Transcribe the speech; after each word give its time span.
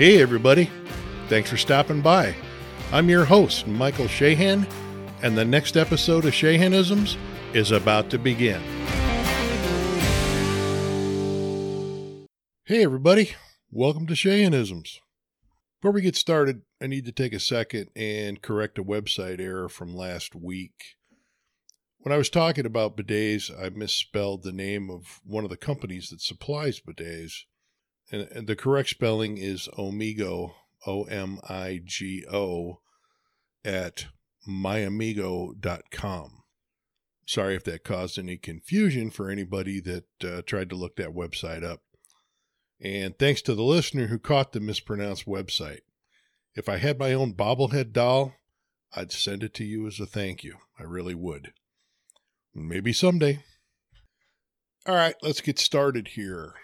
Hey, 0.00 0.22
everybody. 0.22 0.70
Thanks 1.28 1.50
for 1.50 1.58
stopping 1.58 2.00
by. 2.00 2.34
I'm 2.90 3.10
your 3.10 3.26
host, 3.26 3.66
Michael 3.66 4.06
Shahan, 4.06 4.66
and 5.22 5.36
the 5.36 5.44
next 5.44 5.76
episode 5.76 6.24
of 6.24 6.32
Shahanisms 6.32 7.18
is 7.52 7.70
about 7.70 8.08
to 8.08 8.18
begin. 8.18 8.62
Hey, 12.64 12.82
everybody. 12.82 13.32
Welcome 13.70 14.06
to 14.06 14.14
Shahanisms. 14.14 15.00
Before 15.82 15.92
we 15.92 16.00
get 16.00 16.16
started, 16.16 16.62
I 16.80 16.86
need 16.86 17.04
to 17.04 17.12
take 17.12 17.34
a 17.34 17.38
second 17.38 17.90
and 17.94 18.40
correct 18.40 18.78
a 18.78 18.82
website 18.82 19.38
error 19.38 19.68
from 19.68 19.94
last 19.94 20.34
week. 20.34 20.96
When 21.98 22.14
I 22.14 22.16
was 22.16 22.30
talking 22.30 22.64
about 22.64 22.96
bidets, 22.96 23.50
I 23.54 23.68
misspelled 23.68 24.44
the 24.44 24.52
name 24.52 24.88
of 24.88 25.20
one 25.26 25.44
of 25.44 25.50
the 25.50 25.58
companies 25.58 26.08
that 26.08 26.22
supplies 26.22 26.80
bidets. 26.80 27.42
And, 28.12 28.46
the 28.46 28.56
correct 28.56 28.88
spelling 28.88 29.38
is 29.38 29.68
Omigo, 29.78 30.54
O 30.86 31.04
M 31.04 31.38
I 31.48 31.80
G 31.84 32.24
O, 32.30 32.80
at 33.64 34.06
myomigo.com. 34.48 36.42
Sorry 37.26 37.54
if 37.54 37.64
that 37.64 37.84
caused 37.84 38.18
any 38.18 38.36
confusion 38.36 39.10
for 39.10 39.30
anybody 39.30 39.80
that 39.80 40.04
uh, 40.24 40.42
tried 40.42 40.68
to 40.70 40.76
look 40.76 40.96
that 40.96 41.10
website 41.14 41.62
up. 41.62 41.82
And 42.82 43.16
thanks 43.18 43.42
to 43.42 43.54
the 43.54 43.62
listener 43.62 44.08
who 44.08 44.18
caught 44.18 44.52
the 44.52 44.60
mispronounced 44.60 45.26
website. 45.26 45.80
If 46.56 46.68
I 46.68 46.78
had 46.78 46.98
my 46.98 47.12
own 47.12 47.34
bobblehead 47.34 47.92
doll, 47.92 48.34
I'd 48.96 49.12
send 49.12 49.44
it 49.44 49.54
to 49.54 49.64
you 49.64 49.86
as 49.86 50.00
a 50.00 50.06
thank 50.06 50.42
you. 50.42 50.56
I 50.78 50.82
really 50.82 51.14
would. 51.14 51.52
Maybe 52.54 52.92
someday. 52.92 53.44
All 54.86 54.94
right, 54.96 55.14
let's 55.22 55.40
get 55.40 55.58
started 55.58 56.08
here. 56.08 56.54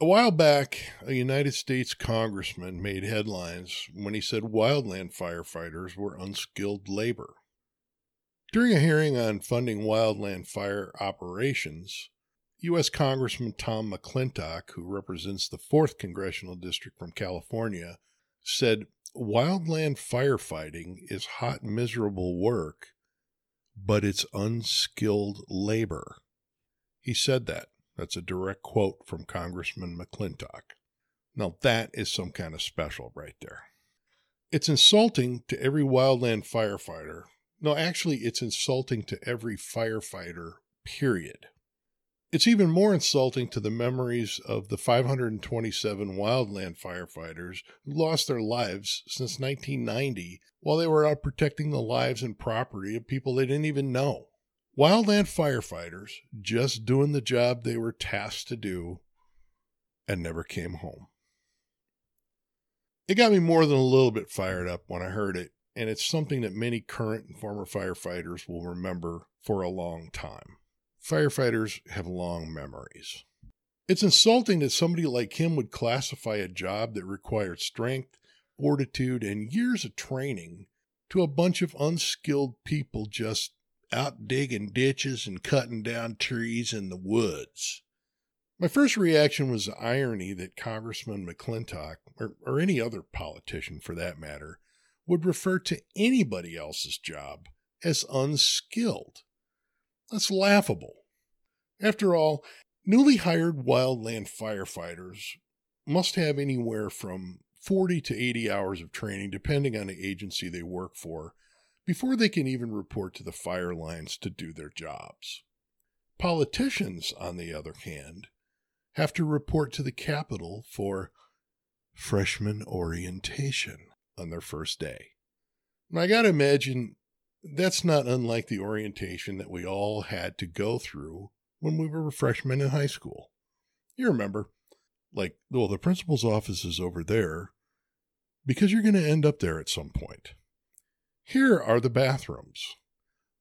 A 0.00 0.06
while 0.06 0.30
back, 0.30 0.92
a 1.06 1.12
United 1.12 1.52
States 1.52 1.92
congressman 1.92 2.80
made 2.82 3.02
headlines 3.02 3.88
when 3.94 4.14
he 4.14 4.20
said 4.20 4.44
wildland 4.44 5.14
firefighters 5.14 5.96
were 5.96 6.16
unskilled 6.16 6.88
labor. 6.88 7.34
During 8.50 8.72
a 8.72 8.80
hearing 8.80 9.18
on 9.18 9.40
funding 9.40 9.82
wildland 9.82 10.46
fire 10.48 10.90
operations, 11.00 12.08
U.S. 12.60 12.88
Congressman 12.88 13.54
Tom 13.58 13.92
McClintock, 13.92 14.70
who 14.74 14.84
represents 14.84 15.48
the 15.48 15.58
4th 15.58 15.98
Congressional 15.98 16.54
District 16.54 16.98
from 16.98 17.12
California, 17.12 17.98
said 18.42 18.86
wildland 19.14 19.98
firefighting 19.98 20.96
is 21.08 21.26
hot, 21.26 21.62
miserable 21.62 22.40
work 22.40 22.88
but 23.86 24.04
it's 24.04 24.26
unskilled 24.32 25.44
labor. 25.48 26.16
He 27.00 27.14
said 27.14 27.46
that. 27.46 27.68
That's 28.00 28.16
a 28.16 28.22
direct 28.22 28.62
quote 28.62 29.06
from 29.06 29.26
Congressman 29.26 29.94
McClintock. 29.94 30.72
Now, 31.36 31.56
that 31.60 31.90
is 31.92 32.10
some 32.10 32.30
kind 32.30 32.54
of 32.54 32.62
special 32.62 33.12
right 33.14 33.34
there. 33.42 33.64
It's 34.50 34.70
insulting 34.70 35.42
to 35.48 35.62
every 35.62 35.82
wildland 35.82 36.50
firefighter. 36.50 37.24
No, 37.60 37.76
actually, 37.76 38.20
it's 38.20 38.40
insulting 38.40 39.02
to 39.02 39.18
every 39.28 39.58
firefighter, 39.58 40.52
period. 40.86 41.48
It's 42.32 42.48
even 42.48 42.70
more 42.70 42.94
insulting 42.94 43.48
to 43.48 43.60
the 43.60 43.70
memories 43.70 44.40
of 44.46 44.68
the 44.68 44.78
527 44.78 46.16
wildland 46.16 46.80
firefighters 46.80 47.58
who 47.84 47.92
lost 47.92 48.28
their 48.28 48.40
lives 48.40 49.02
since 49.08 49.38
1990 49.38 50.40
while 50.60 50.78
they 50.78 50.86
were 50.86 51.04
out 51.04 51.22
protecting 51.22 51.70
the 51.70 51.82
lives 51.82 52.22
and 52.22 52.38
property 52.38 52.96
of 52.96 53.06
people 53.06 53.34
they 53.34 53.44
didn't 53.44 53.66
even 53.66 53.92
know. 53.92 54.29
Wildland 54.80 55.24
firefighters 55.24 56.10
just 56.40 56.86
doing 56.86 57.12
the 57.12 57.20
job 57.20 57.64
they 57.64 57.76
were 57.76 57.92
tasked 57.92 58.48
to 58.48 58.56
do 58.56 59.00
and 60.08 60.22
never 60.22 60.42
came 60.42 60.76
home. 60.76 61.08
It 63.06 63.16
got 63.16 63.30
me 63.30 63.40
more 63.40 63.66
than 63.66 63.76
a 63.76 63.82
little 63.82 64.10
bit 64.10 64.30
fired 64.30 64.66
up 64.66 64.84
when 64.86 65.02
I 65.02 65.10
heard 65.10 65.36
it, 65.36 65.50
and 65.76 65.90
it's 65.90 66.02
something 66.02 66.40
that 66.40 66.54
many 66.54 66.80
current 66.80 67.26
and 67.28 67.38
former 67.38 67.66
firefighters 67.66 68.48
will 68.48 68.64
remember 68.64 69.26
for 69.42 69.60
a 69.60 69.68
long 69.68 70.08
time. 70.14 70.56
Firefighters 71.04 71.86
have 71.90 72.06
long 72.06 72.50
memories. 72.50 73.26
It's 73.86 74.02
insulting 74.02 74.60
that 74.60 74.72
somebody 74.72 75.04
like 75.04 75.38
him 75.38 75.56
would 75.56 75.70
classify 75.70 76.36
a 76.36 76.48
job 76.48 76.94
that 76.94 77.04
required 77.04 77.60
strength, 77.60 78.16
fortitude, 78.58 79.24
and 79.24 79.52
years 79.52 79.84
of 79.84 79.94
training 79.94 80.68
to 81.10 81.20
a 81.20 81.26
bunch 81.26 81.60
of 81.60 81.76
unskilled 81.78 82.54
people 82.64 83.04
just 83.04 83.52
out 83.92 84.28
digging 84.28 84.70
ditches 84.72 85.26
and 85.26 85.42
cutting 85.42 85.82
down 85.82 86.16
trees 86.16 86.72
in 86.72 86.88
the 86.88 86.96
woods. 86.96 87.82
My 88.58 88.68
first 88.68 88.96
reaction 88.96 89.50
was 89.50 89.66
the 89.66 89.76
irony 89.78 90.34
that 90.34 90.56
Congressman 90.56 91.26
McClintock, 91.26 91.96
or, 92.18 92.34
or 92.44 92.60
any 92.60 92.80
other 92.80 93.02
politician 93.02 93.80
for 93.80 93.94
that 93.94 94.18
matter, 94.18 94.60
would 95.06 95.24
refer 95.24 95.58
to 95.60 95.80
anybody 95.96 96.56
else's 96.56 96.98
job 96.98 97.48
as 97.82 98.04
unskilled. 98.12 99.22
That's 100.10 100.30
laughable. 100.30 101.04
After 101.80 102.14
all, 102.14 102.44
newly 102.84 103.16
hired 103.16 103.64
wildland 103.64 104.30
firefighters 104.30 105.38
must 105.86 106.16
have 106.16 106.38
anywhere 106.38 106.90
from 106.90 107.38
40 107.60 108.00
to 108.02 108.16
80 108.16 108.50
hours 108.50 108.80
of 108.82 108.92
training, 108.92 109.30
depending 109.30 109.76
on 109.76 109.86
the 109.86 110.06
agency 110.06 110.48
they 110.48 110.62
work 110.62 110.96
for, 110.96 111.34
before 111.86 112.16
they 112.16 112.28
can 112.28 112.46
even 112.46 112.72
report 112.72 113.14
to 113.14 113.24
the 113.24 113.32
fire 113.32 113.74
lines 113.74 114.16
to 114.18 114.30
do 114.30 114.52
their 114.52 114.70
jobs. 114.74 115.42
Politicians, 116.18 117.12
on 117.18 117.36
the 117.36 117.52
other 117.52 117.74
hand, 117.84 118.28
have 118.94 119.12
to 119.14 119.24
report 119.24 119.72
to 119.72 119.82
the 119.82 119.92
Capitol 119.92 120.64
for 120.70 121.10
freshman 121.94 122.62
orientation 122.66 123.78
on 124.18 124.30
their 124.30 124.40
first 124.40 124.78
day. 124.78 125.12
I 125.96 126.06
got 126.06 126.22
to 126.22 126.28
imagine 126.28 126.96
that's 127.42 127.84
not 127.84 128.06
unlike 128.06 128.48
the 128.48 128.58
orientation 128.60 129.38
that 129.38 129.50
we 129.50 129.64
all 129.64 130.02
had 130.02 130.36
to 130.38 130.46
go 130.46 130.78
through 130.78 131.30
when 131.58 131.78
we 131.78 131.86
were 131.86 132.10
freshmen 132.10 132.60
in 132.60 132.68
high 132.68 132.86
school. 132.86 133.30
You 133.96 134.08
remember, 134.08 134.50
like, 135.14 135.36
well, 135.50 135.68
the 135.68 135.78
principal's 135.78 136.24
office 136.24 136.64
is 136.64 136.78
over 136.78 137.02
there 137.02 137.50
because 138.46 138.72
you're 138.72 138.82
going 138.82 138.94
to 138.94 139.08
end 139.08 139.26
up 139.26 139.40
there 139.40 139.58
at 139.58 139.68
some 139.68 139.90
point. 139.90 140.34
Here 141.30 141.60
are 141.60 141.78
the 141.78 141.88
bathrooms. 141.88 142.74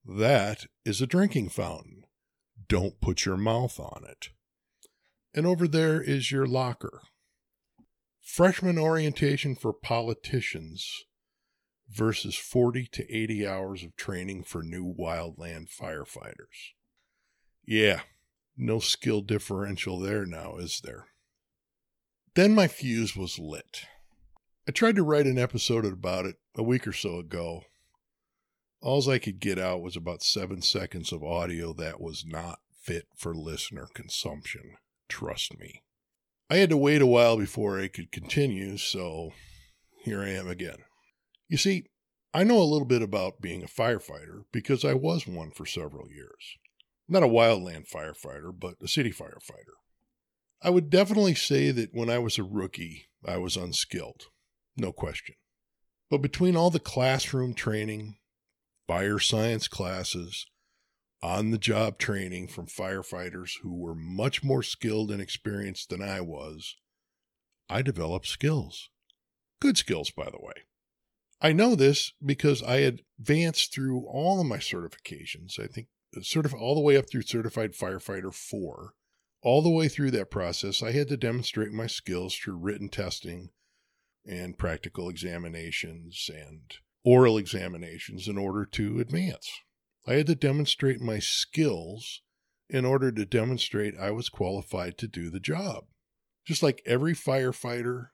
That 0.05 0.67
is 0.85 1.01
a 1.01 1.07
drinking 1.07 1.50
fountain. 1.50 2.03
Don't 2.67 3.01
put 3.01 3.25
your 3.25 3.35
mouth 3.35 3.79
on 3.79 4.03
it. 4.07 4.29
And 5.33 5.47
over 5.47 5.67
there 5.67 6.00
is 6.00 6.31
your 6.31 6.45
locker. 6.45 7.01
Freshman 8.22 8.77
orientation 8.77 9.55
for 9.55 9.73
politicians 9.73 11.05
versus 11.89 12.35
40 12.35 12.85
to 12.91 13.11
80 13.11 13.47
hours 13.47 13.83
of 13.83 13.95
training 13.95 14.44
for 14.44 14.61
new 14.61 14.94
wildland 14.94 15.75
firefighters. 15.75 16.75
Yeah, 17.66 18.01
no 18.56 18.77
skill 18.77 19.21
differential 19.21 20.00
there 20.00 20.27
now, 20.27 20.57
is 20.57 20.79
there? 20.83 21.07
Then 22.35 22.53
my 22.53 22.67
fuse 22.67 23.16
was 23.16 23.39
lit. 23.39 23.85
I 24.67 24.71
tried 24.71 24.97
to 24.97 25.03
write 25.03 25.25
an 25.25 25.39
episode 25.39 25.85
about 25.85 26.27
it 26.27 26.35
a 26.56 26.61
week 26.61 26.85
or 26.85 26.94
so 26.94 27.17
ago. 27.17 27.63
Alls 28.81 29.09
I 29.09 29.19
could 29.19 29.40
get 29.40 29.59
out 29.59 29.81
was 29.81 29.97
about 29.97 30.23
seven 30.23 30.62
seconds 30.62 31.12
of 31.12 31.23
audio 31.23 31.73
that 31.73 32.00
was 32.00 32.23
not 32.25 32.59
fit 32.81 33.07
for 33.16 33.35
listener 33.35 33.90
consumption. 33.94 34.78
Trust 35.09 35.59
me. 35.59 35.84
I 36.50 36.57
had 36.57 36.69
to 36.69 36.78
wait 36.78 37.01
a 37.01 37.06
while 37.06 37.38
before 37.38 37.79
I 37.79 37.89
could 37.89 38.12
continue, 38.12 38.77
so 38.77 39.33
here 40.04 40.21
I 40.21 40.30
am 40.30 40.48
again. 40.48 40.77
You 41.50 41.57
see, 41.57 41.86
I 42.33 42.44
know 42.44 42.62
a 42.62 42.63
little 42.63 42.88
bit 42.88 43.01
about 43.01 43.42
being 43.42 43.63
a 43.63 43.68
firefighter 43.68 44.44
because 44.51 44.86
I 44.86 44.94
was 44.94 45.27
one 45.27 45.51
for 45.51 45.65
several 45.65 46.09
years. 46.09 46.57
Not 47.07 47.24
a 47.24 47.27
wildland 47.27 47.89
firefighter, 47.89 48.57
but 48.57 48.75
a 48.81 48.88
city 48.88 49.12
firefighter. 49.12 49.75
I 50.62 50.69
would 50.69 50.89
definitely 50.89 51.36
say 51.36 51.71
that 51.71 51.94
when 51.94 52.09
I 52.09 52.19
was 52.19 52.38
a 52.38 52.44
rookie, 52.44 53.09
I 53.25 53.38
was 53.38 53.57
unskilled, 53.57 54.27
no 54.77 54.94
question. 54.94 55.36
But 56.09 56.21
between 56.21 56.56
all 56.56 56.69
the 56.69 56.80
classroom 56.80 57.54
training, 57.54 58.19
fire 58.89 59.19
science 59.19 59.68
classes, 59.68 60.47
on 61.21 61.51
the 61.51 61.59
job 61.59 62.00
training 62.00 62.47
from 62.47 62.65
firefighters 62.65 63.59
who 63.62 63.71
were 63.75 63.94
much 63.94 64.44
more 64.44 64.63
skilled 64.63 65.12
and 65.12 65.21
experienced 65.21 65.91
than 65.91 66.01
I 66.01 66.21
was, 66.21 66.75
I 67.69 67.83
developed 67.83 68.25
skills. 68.25 68.89
Good 69.62 69.77
skills, 69.77 70.09
by 70.09 70.25
the 70.31 70.39
way. 70.41 70.63
I 71.39 71.53
know 71.53 71.75
this 71.75 72.13
because 72.25 72.63
I 72.63 72.77
advanced 72.77 73.71
through 73.71 74.07
all 74.07 74.41
of 74.41 74.47
my 74.47 74.57
certifications. 74.57 75.59
I 75.59 75.68
think 75.68 75.89
certif- 76.18 76.59
all 76.59 76.74
the 76.74 76.81
way 76.81 76.97
up 76.97 77.07
through 77.07 77.21
certified 77.21 77.74
firefighter 77.74 78.33
4 78.33 78.95
all 79.44 79.62
the 79.62 79.69
way 79.69 79.88
through 79.88 80.12
that 80.12 80.31
process 80.31 80.83
i 80.83 80.92
had 80.92 81.07
to 81.07 81.15
demonstrate 81.15 81.71
my 81.71 81.88
skills 81.88 82.35
through 82.35 82.57
written 82.57 82.89
testing 82.89 83.51
and 84.25 84.57
practical 84.57 85.07
examinations 85.07 86.30
and 86.33 86.80
oral 87.04 87.38
examinations 87.38 88.28
in 88.28 88.38
order 88.38 88.66
to 88.66 89.00
advance 89.00 89.50
i 90.07 90.13
had 90.13 90.28
to 90.28 90.36
demonstrate 90.36 91.01
my 91.01 91.19
skills 91.19 92.22
in 92.69 92.86
order 92.86 93.12
to 93.12 93.25
demonstrate 93.25 93.98
i 94.00 94.12
was 94.12 94.30
qualified 94.30 94.98
to 94.98 95.07
do 95.07 95.30
the 95.30 95.40
job 95.40 95.86
just 96.46 96.63
like 96.63 96.81
every 96.86 97.13
firefighter 97.13 98.07